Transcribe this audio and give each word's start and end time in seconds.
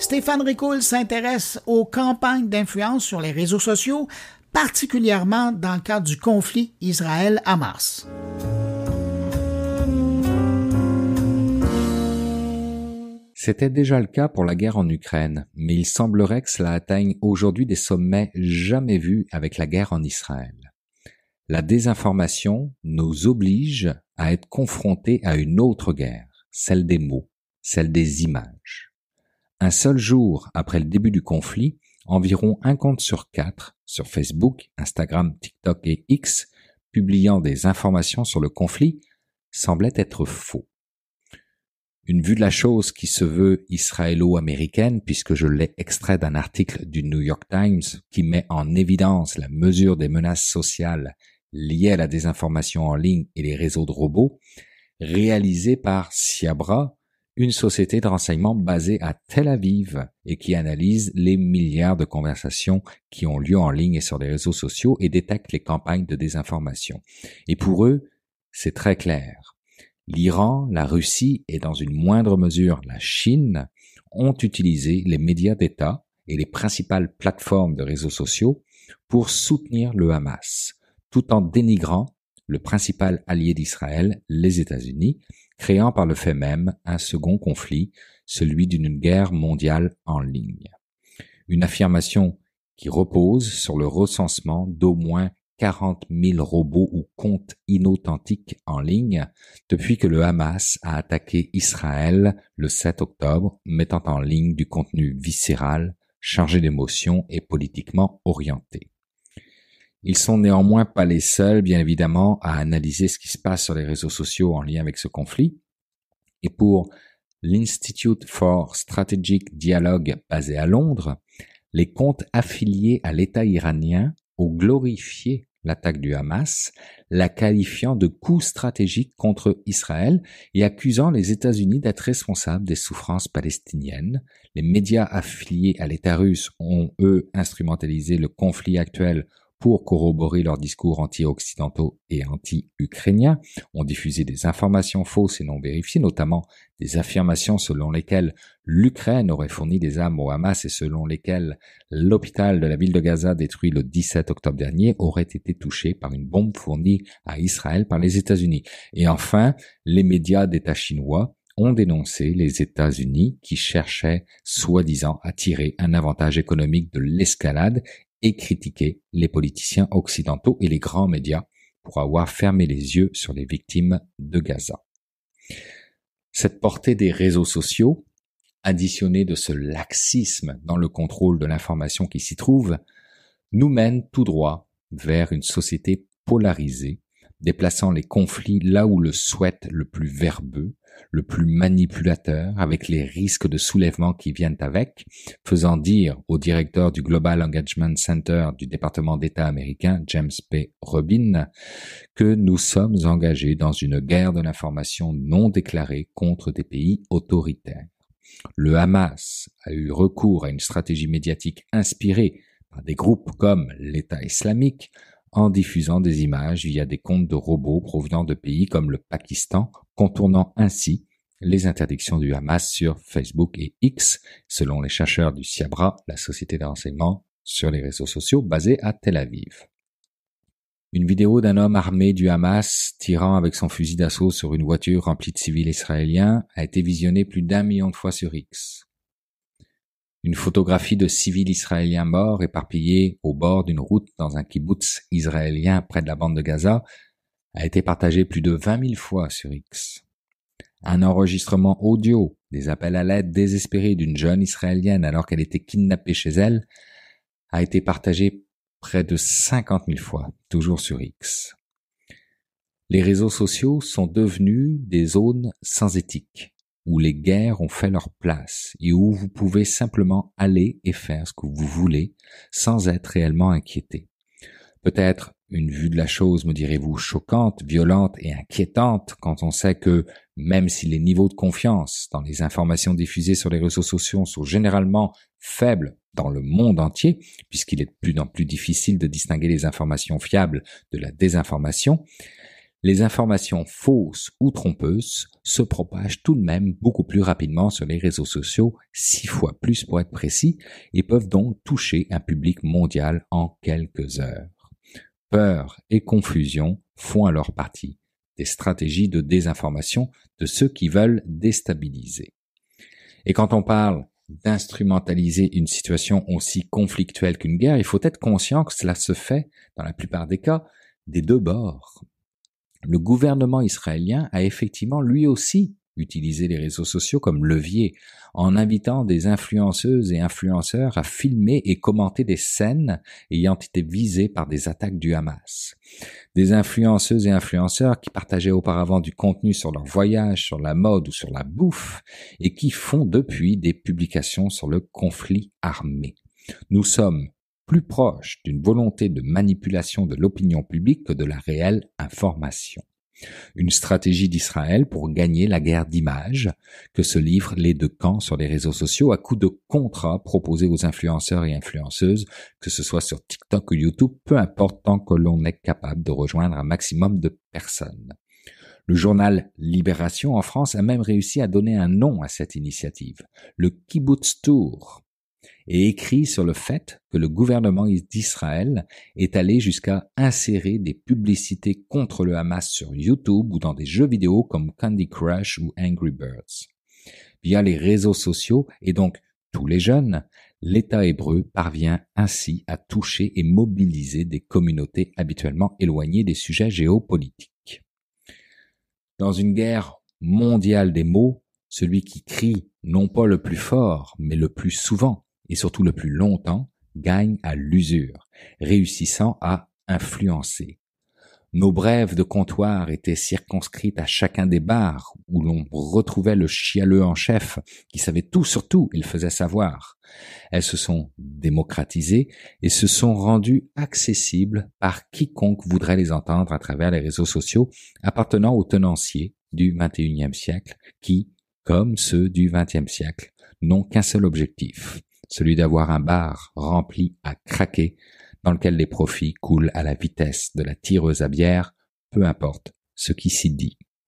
Stéphane 0.00 0.40
Ricoul 0.40 0.82
s'intéresse 0.82 1.60
aux 1.66 1.84
campagnes 1.84 2.48
d'influence 2.48 3.04
sur 3.04 3.20
les 3.20 3.32
réseaux 3.32 3.58
sociaux, 3.58 4.08
particulièrement 4.50 5.52
dans 5.52 5.74
le 5.74 5.82
cadre 5.82 6.06
du 6.06 6.16
conflit 6.16 6.72
Israël-Hamas. 6.80 8.08
C'était 13.34 13.68
déjà 13.68 14.00
le 14.00 14.06
cas 14.06 14.28
pour 14.28 14.46
la 14.46 14.54
guerre 14.54 14.78
en 14.78 14.88
Ukraine, 14.88 15.46
mais 15.54 15.76
il 15.76 15.86
semblerait 15.86 16.40
que 16.40 16.50
cela 16.50 16.72
atteigne 16.72 17.16
aujourd'hui 17.20 17.66
des 17.66 17.76
sommets 17.76 18.30
jamais 18.34 18.98
vus 18.98 19.26
avec 19.32 19.58
la 19.58 19.66
guerre 19.66 19.92
en 19.92 20.02
Israël. 20.02 20.72
La 21.48 21.60
désinformation 21.60 22.72
nous 22.84 23.26
oblige 23.26 23.94
à 24.16 24.32
être 24.32 24.48
confrontés 24.48 25.20
à 25.24 25.36
une 25.36 25.60
autre 25.60 25.92
guerre, 25.92 26.46
celle 26.50 26.86
des 26.86 26.98
mots, 26.98 27.28
celle 27.60 27.92
des 27.92 28.22
images. 28.22 28.89
Un 29.62 29.70
seul 29.70 29.98
jour 29.98 30.48
après 30.54 30.78
le 30.78 30.86
début 30.86 31.10
du 31.10 31.20
conflit, 31.20 31.78
environ 32.06 32.58
un 32.62 32.76
compte 32.76 33.02
sur 33.02 33.30
quatre 33.30 33.76
sur 33.84 34.06
Facebook, 34.06 34.70
Instagram, 34.78 35.36
TikTok 35.38 35.80
et 35.84 36.04
X 36.08 36.48
publiant 36.92 37.40
des 37.40 37.66
informations 37.66 38.24
sur 38.24 38.40
le 38.40 38.48
conflit 38.48 39.00
semblait 39.50 39.92
être 39.96 40.24
faux. 40.24 40.66
Une 42.06 42.22
vue 42.22 42.36
de 42.36 42.40
la 42.40 42.50
chose 42.50 42.90
qui 42.90 43.06
se 43.06 43.24
veut 43.24 43.66
israélo-américaine 43.68 45.02
puisque 45.02 45.34
je 45.34 45.46
l'ai 45.46 45.74
extrait 45.76 46.16
d'un 46.16 46.34
article 46.36 46.86
du 46.86 47.02
New 47.02 47.20
York 47.20 47.42
Times 47.50 48.00
qui 48.10 48.22
met 48.22 48.46
en 48.48 48.74
évidence 48.74 49.36
la 49.36 49.48
mesure 49.50 49.98
des 49.98 50.08
menaces 50.08 50.44
sociales 50.44 51.16
liées 51.52 51.92
à 51.92 51.96
la 51.98 52.06
désinformation 52.06 52.86
en 52.86 52.96
ligne 52.96 53.26
et 53.36 53.42
les 53.42 53.56
réseaux 53.56 53.84
de 53.84 53.92
robots, 53.92 54.40
réalisé 55.00 55.76
par 55.76 56.12
Siabra, 56.12 56.96
une 57.42 57.52
société 57.52 58.00
de 58.00 58.08
renseignement 58.08 58.54
basée 58.54 59.00
à 59.00 59.14
Tel 59.14 59.48
Aviv 59.48 60.06
et 60.26 60.36
qui 60.36 60.54
analyse 60.54 61.10
les 61.14 61.36
milliards 61.36 61.96
de 61.96 62.04
conversations 62.04 62.82
qui 63.10 63.26
ont 63.26 63.38
lieu 63.38 63.58
en 63.58 63.70
ligne 63.70 63.94
et 63.94 64.00
sur 64.00 64.18
les 64.18 64.28
réseaux 64.28 64.52
sociaux 64.52 64.96
et 65.00 65.08
détecte 65.08 65.52
les 65.52 65.60
campagnes 65.60 66.06
de 66.06 66.16
désinformation. 66.16 67.00
Et 67.48 67.56
pour 67.56 67.86
eux, 67.86 68.08
c'est 68.52 68.74
très 68.74 68.96
clair 68.96 69.56
l'Iran, 70.10 70.68
la 70.70 70.84
Russie 70.86 71.44
et 71.48 71.58
dans 71.58 71.72
une 71.72 71.94
moindre 71.94 72.36
mesure 72.36 72.80
la 72.84 72.98
Chine 72.98 73.68
ont 74.12 74.34
utilisé 74.42 75.02
les 75.06 75.18
médias 75.18 75.54
d'État 75.54 76.04
et 76.26 76.36
les 76.36 76.46
principales 76.46 77.14
plateformes 77.14 77.76
de 77.76 77.82
réseaux 77.82 78.10
sociaux 78.10 78.62
pour 79.08 79.30
soutenir 79.30 79.92
le 79.94 80.10
Hamas, 80.10 80.74
tout 81.10 81.32
en 81.32 81.40
dénigrant 81.40 82.06
le 82.50 82.58
principal 82.58 83.22
allié 83.28 83.54
d'Israël, 83.54 84.22
les 84.28 84.58
États-Unis, 84.60 85.20
créant 85.56 85.92
par 85.92 86.04
le 86.04 86.16
fait 86.16 86.34
même 86.34 86.74
un 86.84 86.98
second 86.98 87.38
conflit, 87.38 87.92
celui 88.26 88.66
d'une 88.66 88.98
guerre 88.98 89.32
mondiale 89.32 89.94
en 90.04 90.18
ligne. 90.18 90.68
Une 91.46 91.62
affirmation 91.62 92.38
qui 92.76 92.88
repose 92.88 93.52
sur 93.52 93.78
le 93.78 93.86
recensement 93.86 94.66
d'au 94.66 94.96
moins 94.96 95.30
40 95.58 96.06
000 96.10 96.44
robots 96.44 96.88
ou 96.92 97.08
comptes 97.14 97.54
inauthentiques 97.68 98.56
en 98.66 98.80
ligne 98.80 99.28
depuis 99.68 99.96
que 99.96 100.08
le 100.08 100.24
Hamas 100.24 100.78
a 100.82 100.96
attaqué 100.96 101.50
Israël 101.52 102.42
le 102.56 102.68
7 102.68 103.00
octobre, 103.00 103.60
mettant 103.64 104.02
en 104.06 104.20
ligne 104.20 104.56
du 104.56 104.66
contenu 104.66 105.16
viscéral, 105.16 105.94
chargé 106.18 106.60
d'émotions 106.60 107.26
et 107.28 107.40
politiquement 107.40 108.20
orienté. 108.24 108.89
Ils 110.02 110.16
sont 110.16 110.38
néanmoins 110.38 110.86
pas 110.86 111.04
les 111.04 111.20
seuls, 111.20 111.62
bien 111.62 111.78
évidemment, 111.78 112.38
à 112.40 112.58
analyser 112.58 113.08
ce 113.08 113.18
qui 113.18 113.28
se 113.28 113.38
passe 113.38 113.64
sur 113.64 113.74
les 113.74 113.84
réseaux 113.84 114.08
sociaux 114.08 114.54
en 114.54 114.62
lien 114.62 114.80
avec 114.80 114.96
ce 114.96 115.08
conflit. 115.08 115.58
Et 116.42 116.48
pour 116.48 116.90
l'Institute 117.42 118.24
for 118.26 118.76
Strategic 118.76 119.56
Dialogue 119.56 120.16
basé 120.28 120.56
à 120.56 120.66
Londres, 120.66 121.16
les 121.72 121.92
comptes 121.92 122.24
affiliés 122.32 123.00
à 123.02 123.12
l'État 123.12 123.44
iranien 123.44 124.14
ont 124.38 124.48
glorifié 124.48 125.46
l'attaque 125.64 126.00
du 126.00 126.14
Hamas, 126.14 126.72
la 127.10 127.28
qualifiant 127.28 127.94
de 127.94 128.06
coup 128.06 128.40
stratégique 128.40 129.14
contre 129.16 129.60
Israël 129.66 130.22
et 130.54 130.64
accusant 130.64 131.10
les 131.10 131.32
États-Unis 131.32 131.80
d'être 131.80 132.00
responsables 132.00 132.64
des 132.64 132.74
souffrances 132.74 133.28
palestiniennes. 133.28 134.22
Les 134.54 134.62
médias 134.62 135.04
affiliés 135.04 135.76
à 135.78 135.86
l'État 135.86 136.16
russe 136.16 136.50
ont, 136.58 136.90
eux, 137.00 137.30
instrumentalisé 137.34 138.16
le 138.16 138.28
conflit 138.28 138.78
actuel 138.78 139.26
pour 139.60 139.84
corroborer 139.84 140.42
leurs 140.42 140.56
discours 140.56 141.00
anti-occidentaux 141.00 141.98
et 142.08 142.24
anti-ukrainiens, 142.24 143.38
ont 143.74 143.84
diffusé 143.84 144.24
des 144.24 144.46
informations 144.46 145.04
fausses 145.04 145.40
et 145.42 145.44
non 145.44 145.60
vérifiées, 145.60 146.00
notamment 146.00 146.46
des 146.80 146.96
affirmations 146.96 147.58
selon 147.58 147.90
lesquelles 147.90 148.34
l'Ukraine 148.64 149.30
aurait 149.30 149.50
fourni 149.50 149.78
des 149.78 149.98
armes 149.98 150.18
au 150.18 150.30
Hamas 150.30 150.64
et 150.64 150.70
selon 150.70 151.04
lesquelles 151.04 151.58
l'hôpital 151.90 152.58
de 152.58 152.66
la 152.66 152.76
ville 152.76 152.94
de 152.94 153.00
Gaza 153.00 153.34
détruit 153.34 153.70
le 153.70 153.82
17 153.82 154.30
octobre 154.30 154.56
dernier 154.56 154.94
aurait 154.98 155.22
été 155.22 155.54
touché 155.54 155.92
par 155.92 156.12
une 156.14 156.26
bombe 156.26 156.56
fournie 156.56 157.02
à 157.26 157.38
Israël 157.38 157.86
par 157.86 157.98
les 157.98 158.16
États-Unis. 158.16 158.62
Et 158.94 159.08
enfin, 159.08 159.54
les 159.84 160.04
médias 160.04 160.46
d'État 160.46 160.74
chinois 160.74 161.34
ont 161.58 161.74
dénoncé 161.74 162.32
les 162.32 162.62
États-Unis 162.62 163.38
qui 163.42 163.56
cherchaient 163.56 164.24
soi-disant 164.44 165.20
à 165.22 165.32
tirer 165.32 165.74
un 165.78 165.92
avantage 165.92 166.38
économique 166.38 166.92
de 166.94 167.00
l'escalade 167.00 167.82
et 168.22 168.36
critiquer 168.36 169.00
les 169.12 169.28
politiciens 169.28 169.88
occidentaux 169.90 170.56
et 170.60 170.68
les 170.68 170.78
grands 170.78 171.08
médias 171.08 171.44
pour 171.82 171.98
avoir 171.98 172.28
fermé 172.28 172.66
les 172.66 172.96
yeux 172.96 173.10
sur 173.12 173.32
les 173.32 173.44
victimes 173.44 174.00
de 174.18 174.40
Gaza. 174.40 174.84
Cette 176.32 176.60
portée 176.60 176.94
des 176.94 177.10
réseaux 177.10 177.44
sociaux, 177.44 178.04
additionnée 178.62 179.24
de 179.24 179.34
ce 179.34 179.52
laxisme 179.52 180.60
dans 180.62 180.76
le 180.76 180.88
contrôle 180.88 181.38
de 181.38 181.46
l'information 181.46 182.06
qui 182.06 182.20
s'y 182.20 182.36
trouve, 182.36 182.78
nous 183.52 183.68
mène 183.68 184.08
tout 184.10 184.24
droit 184.24 184.68
vers 184.92 185.32
une 185.32 185.42
société 185.42 186.06
polarisée, 186.24 187.00
déplaçant 187.40 187.90
les 187.90 188.02
conflits 188.02 188.60
là 188.60 188.86
où 188.86 189.00
le 189.00 189.12
souhaite 189.12 189.66
le 189.70 189.86
plus 189.86 190.08
verbeux, 190.08 190.74
le 191.10 191.22
plus 191.22 191.46
manipulateur, 191.46 192.52
avec 192.58 192.88
les 192.88 193.02
risques 193.02 193.48
de 193.48 193.58
soulèvement 193.58 194.12
qui 194.12 194.32
viennent 194.32 194.56
avec, 194.60 195.04
faisant 195.44 195.76
dire 195.76 196.20
au 196.28 196.38
directeur 196.38 196.92
du 196.92 197.02
Global 197.02 197.42
Engagement 197.42 197.94
Center 197.96 198.50
du 198.56 198.66
département 198.66 199.16
d'État 199.16 199.46
américain, 199.46 200.02
James 200.06 200.30
P. 200.50 200.72
Robin, 200.80 201.46
que 202.14 202.34
nous 202.34 202.58
sommes 202.58 202.96
engagés 203.04 203.56
dans 203.56 203.72
une 203.72 204.00
guerre 204.00 204.32
de 204.32 204.40
l'information 204.40 205.12
non 205.12 205.48
déclarée 205.48 206.08
contre 206.14 206.52
des 206.52 206.64
pays 206.64 207.02
autoritaires. 207.10 207.86
Le 208.56 208.76
Hamas 208.76 209.48
a 209.64 209.72
eu 209.72 209.90
recours 209.90 210.44
à 210.44 210.50
une 210.50 210.60
stratégie 210.60 211.08
médiatique 211.08 211.66
inspirée 211.72 212.40
par 212.70 212.82
des 212.82 212.94
groupes 212.94 213.30
comme 213.36 213.72
l'État 213.78 214.22
islamique 214.22 214.90
en 215.32 215.50
diffusant 215.50 216.00
des 216.00 216.22
images 216.22 216.64
via 216.64 216.86
des 216.86 216.98
comptes 216.98 217.28
de 217.28 217.34
robots 217.34 217.80
provenant 217.80 218.24
de 218.24 218.34
pays 218.34 218.66
comme 218.66 218.90
le 218.90 218.98
Pakistan, 218.98 219.70
contournant 220.00 220.54
ainsi 220.56 221.04
les 221.42 221.66
interdictions 221.66 222.16
du 222.16 222.32
Hamas 222.32 222.70
sur 222.70 222.98
Facebook 223.00 223.58
et 223.58 223.74
X, 223.82 224.22
selon 224.48 224.80
les 224.80 224.88
chercheurs 224.88 225.30
du 225.30 225.44
Siabra, 225.44 225.96
la 226.08 226.16
société 226.16 226.56
de 226.56 226.64
renseignement 226.64 227.26
sur 227.44 227.70
les 227.70 227.82
réseaux 227.82 228.06
sociaux 228.06 228.40
basée 228.40 228.82
à 228.82 228.94
Tel 228.94 229.18
Aviv. 229.18 229.66
Une 230.94 231.06
vidéo 231.06 231.42
d'un 231.42 231.58
homme 231.58 231.76
armé 231.76 232.14
du 232.14 232.30
Hamas 232.30 232.94
tirant 232.98 233.36
avec 233.36 233.54
son 233.54 233.68
fusil 233.68 233.96
d'assaut 233.96 234.30
sur 234.30 234.54
une 234.54 234.62
voiture 234.62 235.04
remplie 235.04 235.32
de 235.32 235.38
civils 235.38 235.68
israéliens 235.68 236.44
a 236.54 236.64
été 236.64 236.80
visionnée 236.80 237.26
plus 237.26 237.42
d'un 237.42 237.62
million 237.62 237.90
de 237.90 237.96
fois 237.96 238.10
sur 238.10 238.34
X. 238.34 238.86
Une 240.22 240.34
photographie 240.34 240.96
de 240.96 241.08
civils 241.08 241.50
israéliens 241.50 242.06
morts 242.06 242.42
éparpillés 242.42 243.18
au 243.22 243.34
bord 243.34 243.64
d'une 243.64 243.80
route 243.80 244.08
dans 244.18 244.38
un 244.38 244.44
kibbutz 244.44 245.02
israélien 245.10 245.82
près 245.82 246.00
de 246.00 246.06
la 246.06 246.16
bande 246.16 246.36
de 246.36 246.42
Gaza 246.42 246.84
a 247.54 247.66
été 247.66 247.82
partagée 247.82 248.24
plus 248.24 248.42
de 248.42 248.52
20 248.52 248.88
000 248.88 248.94
fois 248.94 249.30
sur 249.30 249.52
X. 249.52 250.04
Un 250.82 251.02
enregistrement 251.02 251.82
audio 251.84 252.36
des 252.50 252.68
appels 252.68 252.96
à 252.96 253.04
l'aide 253.04 253.30
désespérés 253.30 253.94
d'une 253.94 254.16
jeune 254.16 254.42
israélienne 254.42 255.04
alors 255.04 255.26
qu'elle 255.26 255.40
était 255.40 255.60
kidnappée 255.60 256.14
chez 256.14 256.30
elle 256.30 256.66
a 257.52 257.62
été 257.62 257.80
partagé 257.80 258.44
près 258.80 259.04
de 259.04 259.16
50 259.16 259.84
000 259.86 259.98
fois, 259.98 260.32
toujours 260.48 260.80
sur 260.80 261.00
X. 261.00 261.54
Les 262.88 263.02
réseaux 263.02 263.30
sociaux 263.30 263.80
sont 263.80 264.06
devenus 264.06 264.80
des 264.80 265.06
zones 265.06 265.52
sans 265.62 265.96
éthique 265.96 266.54
où 266.86 266.98
les 266.98 267.14
guerres 267.14 267.60
ont 267.60 267.68
fait 267.68 267.90
leur 267.90 268.10
place 268.18 268.74
et 268.80 268.92
où 268.92 269.12
vous 269.12 269.28
pouvez 269.28 269.64
simplement 269.64 270.32
aller 270.36 270.80
et 270.82 270.92
faire 270.92 271.28
ce 271.28 271.32
que 271.32 271.46
vous 271.46 271.66
voulez 271.66 272.14
sans 272.50 272.88
être 272.88 273.06
réellement 273.06 273.50
inquiété. 273.50 274.08
Peut-être 274.82 275.32
une 275.50 275.70
vue 275.70 275.90
de 275.90 275.96
la 275.96 276.06
chose, 276.06 276.44
me 276.44 276.52
direz-vous, 276.52 276.96
choquante, 276.96 277.62
violente 277.64 278.14
et 278.18 278.32
inquiétante 278.32 279.14
quand 279.20 279.42
on 279.42 279.50
sait 279.50 279.74
que 279.74 280.06
même 280.36 280.68
si 280.68 280.86
les 280.86 280.98
niveaux 280.98 281.28
de 281.28 281.34
confiance 281.34 282.08
dans 282.12 282.20
les 282.20 282.42
informations 282.42 282.94
diffusées 282.94 283.34
sur 283.34 283.50
les 283.50 283.58
réseaux 283.58 283.82
sociaux 283.82 284.24
sont 284.24 284.44
généralement 284.44 285.12
faibles 285.38 285.96
dans 286.14 286.28
le 286.28 286.42
monde 286.42 286.80
entier, 286.80 287.18
puisqu'il 287.48 287.82
est 287.82 287.86
de 287.86 287.96
plus 288.00 288.18
en 288.18 288.26
plus 288.26 288.44
difficile 288.44 288.98
de 288.98 289.06
distinguer 289.06 289.48
les 289.48 289.64
informations 289.64 290.18
fiables 290.18 290.62
de 290.92 290.98
la 290.98 291.10
désinformation, 291.12 292.04
les 292.82 293.02
informations 293.02 293.64
fausses 293.66 294.30
ou 294.40 294.50
trompeuses 294.50 295.28
se 295.42 295.62
propagent 295.62 296.22
tout 296.22 296.34
de 296.34 296.40
même 296.40 296.72
beaucoup 296.80 297.04
plus 297.04 297.20
rapidement 297.20 297.68
sur 297.70 297.84
les 297.84 297.98
réseaux 297.98 298.24
sociaux, 298.24 298.74
six 298.92 299.26
fois 299.26 299.58
plus 299.60 299.84
pour 299.84 300.00
être 300.00 300.10
précis, 300.10 300.58
et 300.94 301.02
peuvent 301.02 301.28
donc 301.28 301.58
toucher 301.64 302.06
un 302.10 302.20
public 302.20 302.62
mondial 302.62 303.26
en 303.30 303.58
quelques 303.62 304.18
heures. 304.20 304.59
Peur 305.30 305.80
et 305.90 306.02
confusion 306.02 306.82
font 306.96 307.26
alors 307.26 307.52
partie 307.52 307.98
des 308.36 308.44
stratégies 308.44 309.08
de 309.08 309.20
désinformation 309.20 310.10
de 310.38 310.46
ceux 310.46 310.68
qui 310.68 310.88
veulent 310.88 311.22
déstabiliser. 311.26 312.34
Et 313.26 313.32
quand 313.32 313.52
on 313.52 313.62
parle 313.62 314.06
d'instrumentaliser 314.28 315.56
une 315.56 315.66
situation 315.66 316.24
aussi 316.28 316.68
conflictuelle 316.68 317.38
qu'une 317.38 317.58
guerre, 317.58 317.76
il 317.76 317.84
faut 317.84 318.00
être 318.02 318.18
conscient 318.18 318.64
que 318.64 318.74
cela 318.74 318.94
se 318.94 319.12
fait, 319.12 319.50
dans 319.76 319.84
la 319.84 319.92
plupart 319.92 320.26
des 320.26 320.38
cas, 320.38 320.64
des 321.06 321.22
deux 321.22 321.38
bords 321.38 322.04
le 322.82 322.98
gouvernement 322.98 323.60
israélien 323.60 324.28
a 324.32 324.42
effectivement 324.42 325.00
lui 325.00 325.26
aussi 325.26 325.76
utilisé 325.96 326.48
les 326.48 326.56
réseaux 326.56 326.84
sociaux 326.84 327.20
comme 327.20 327.44
levier 327.44 327.94
en 328.34 328.56
invitant 328.56 329.04
des 329.04 329.26
influenceuses 329.26 330.12
et 330.12 330.20
influenceurs 330.20 330.96
à 330.96 331.02
filmer 331.02 331.62
et 331.64 331.80
commenter 331.80 332.24
des 332.24 332.36
scènes 332.36 333.00
ayant 333.30 333.56
été 333.56 333.82
visées 333.82 334.28
par 334.28 334.46
des 334.46 334.68
attaques 334.68 334.98
du 334.98 335.14
Hamas. 335.14 335.74
Des 336.34 336.52
influenceuses 336.52 337.26
et 337.26 337.30
influenceurs 337.30 338.00
qui 338.00 338.10
partageaient 338.10 338.50
auparavant 338.50 339.00
du 339.00 339.12
contenu 339.12 339.52
sur 339.52 339.72
leur 339.72 339.84
voyage, 339.84 340.44
sur 340.44 340.58
la 340.58 340.74
mode 340.74 341.08
ou 341.08 341.12
sur 341.12 341.30
la 341.30 341.44
bouffe 341.44 342.02
et 342.38 342.54
qui 342.54 342.70
font 342.70 343.04
depuis 343.04 343.56
des 343.56 343.74
publications 343.74 344.50
sur 344.50 344.68
le 344.68 344.80
conflit 344.80 345.52
armé. 345.62 346.14
Nous 346.70 346.84
sommes 346.84 347.28
plus 347.66 347.82
proche 347.82 348.40
d'une 348.44 348.62
volonté 348.62 349.08
de 349.08 349.22
manipulation 349.22 350.06
de 350.06 350.16
l'opinion 350.16 350.62
publique 350.64 351.04
que 351.04 351.12
de 351.12 351.24
la 351.24 351.38
réelle 351.38 351.88
information. 351.98 352.82
Une 353.54 353.70
stratégie 353.70 354.28
d'Israël 354.28 354.86
pour 354.86 355.10
gagner 355.10 355.46
la 355.46 355.60
guerre 355.60 355.86
d'image 355.86 356.50
que 356.92 357.02
se 357.02 357.18
livrent 357.18 357.54
les 357.56 357.74
deux 357.74 357.88
camps 357.88 358.20
sur 358.20 358.36
les 358.36 358.46
réseaux 358.46 358.72
sociaux 358.72 359.12
à 359.12 359.18
coup 359.18 359.36
de 359.36 359.48
contrats 359.68 360.22
proposés 360.22 360.66
aux 360.66 360.84
influenceurs 360.84 361.44
et 361.44 361.54
influenceuses, 361.54 362.26
que 362.60 362.70
ce 362.70 362.82
soit 362.82 363.00
sur 363.00 363.24
TikTok 363.26 363.70
ou 363.70 363.74
YouTube, 363.74 364.12
peu 364.24 364.38
importe 364.38 364.82
tant 364.82 364.98
que 364.98 365.14
l'on 365.14 365.44
est 365.44 365.60
capable 365.60 366.02
de 366.02 366.12
rejoindre 366.12 366.56
un 366.56 366.64
maximum 366.64 367.20
de 367.20 367.38
personnes. 367.52 368.14
Le 368.86 368.94
journal 368.94 369.50
Libération 369.56 370.34
en 370.34 370.42
France 370.42 370.74
a 370.74 370.82
même 370.82 371.00
réussi 371.00 371.40
à 371.40 371.46
donner 371.46 371.76
un 371.76 371.88
nom 371.88 372.22
à 372.22 372.28
cette 372.28 372.56
initiative, 372.56 373.22
le 373.56 373.70
Kibbutz 373.70 374.40
Tour, 374.42 375.04
et 375.66 375.88
écrit 375.88 376.26
sur 376.26 376.44
le 376.44 376.52
fait 376.52 377.00
que 377.10 377.18
le 377.18 377.28
gouvernement 377.28 377.86
d'Israël 377.86 378.86
est 379.16 379.36
allé 379.36 379.60
jusqu'à 379.60 380.10
insérer 380.16 380.78
des 380.78 380.94
publicités 380.94 381.84
contre 381.88 382.24
le 382.24 382.36
Hamas 382.36 382.68
sur 382.68 382.94
YouTube 382.94 383.52
ou 383.52 383.58
dans 383.58 383.74
des 383.74 383.86
jeux 383.86 384.08
vidéo 384.08 384.42
comme 384.42 384.72
Candy 384.72 385.08
Crush 385.08 385.58
ou 385.58 385.72
Angry 385.78 386.10
Birds. 386.10 386.66
Via 387.42 387.62
les 387.62 387.76
réseaux 387.76 388.14
sociaux 388.14 388.66
et 388.82 388.92
donc 388.92 389.18
tous 389.52 389.66
les 389.66 389.80
jeunes, 389.80 390.24
l'État 390.62 391.06
hébreu 391.06 391.42
parvient 391.42 392.00
ainsi 392.14 392.64
à 392.66 392.76
toucher 392.76 393.32
et 393.38 393.42
mobiliser 393.42 394.24
des 394.24 394.40
communautés 394.40 395.12
habituellement 395.16 395.76
éloignées 395.80 396.24
des 396.24 396.34
sujets 396.34 396.70
géopolitiques. 396.70 397.82
Dans 399.18 399.32
une 399.32 399.54
guerre 399.54 399.96
mondiale 400.20 400.92
des 400.92 401.04
mots, 401.04 401.42
celui 401.68 402.02
qui 402.02 402.22
crie 402.22 402.68
non 402.82 403.08
pas 403.08 403.26
le 403.26 403.40
plus 403.40 403.56
fort, 403.56 404.14
mais 404.18 404.36
le 404.36 404.48
plus 404.48 404.70
souvent, 404.70 405.24
et 405.50 405.56
surtout 405.56 405.82
le 405.82 405.92
plus 405.92 406.10
longtemps, 406.10 406.70
gagne 406.96 407.36
à 407.42 407.54
l'usure, 407.54 408.28
réussissant 408.60 409.36
à 409.42 409.68
influencer. 409.88 410.78
Nos 411.52 411.72
brèves 411.72 412.14
de 412.14 412.22
comptoir 412.22 412.90
étaient 412.90 413.16
circonscrites 413.16 413.98
à 413.98 414.06
chacun 414.06 414.46
des 414.46 414.60
bars 414.60 415.12
où 415.26 415.42
l'on 415.42 415.64
retrouvait 415.72 416.36
le 416.36 416.46
chialeux 416.46 417.02
en 417.02 417.16
chef 417.16 417.58
qui 417.88 417.98
savait 417.98 418.22
tout 418.22 418.44
sur 418.44 418.68
tout, 418.68 418.88
il 418.92 419.04
faisait 419.04 419.30
savoir. 419.30 419.98
Elles 420.52 420.62
se 420.62 420.76
sont 420.76 421.10
démocratisées 421.18 422.28
et 422.62 422.68
se 422.68 422.86
sont 422.86 423.14
rendues 423.14 423.68
accessibles 423.74 424.70
par 424.78 425.10
quiconque 425.10 425.66
voudrait 425.66 425.96
les 425.96 426.12
entendre 426.12 426.52
à 426.52 426.60
travers 426.60 426.92
les 426.92 427.00
réseaux 427.00 427.26
sociaux 427.26 427.68
appartenant 428.04 428.54
aux 428.54 428.64
tenanciers 428.64 429.34
du 429.52 429.76
XXIe 429.76 430.32
siècle 430.32 430.76
qui, 431.00 431.30
comme 431.64 431.96
ceux 431.96 432.28
du 432.28 432.48
XXe 432.52 432.86
siècle, 432.86 433.32
n'ont 433.60 433.82
qu'un 433.82 434.02
seul 434.02 434.24
objectif, 434.24 435.00
celui 435.30 435.56
d'avoir 435.56 435.90
un 435.90 436.00
bar 436.00 436.52
rempli 436.54 437.16
à 437.22 437.34
craquer, 437.34 437.96
dans 438.42 438.52
lequel 438.52 438.76
les 438.76 438.86
profits 438.86 439.34
coulent 439.34 439.70
à 439.74 439.82
la 439.82 439.94
vitesse 439.94 440.50
de 440.54 440.62
la 440.62 440.74
tireuse 440.74 441.22
à 441.22 441.28
bière, 441.28 441.74
peu 442.10 442.24
importe 442.24 442.72
ce 442.94 443.12
qui 443.12 443.30
s'y 443.30 443.50
dit. 443.50 443.78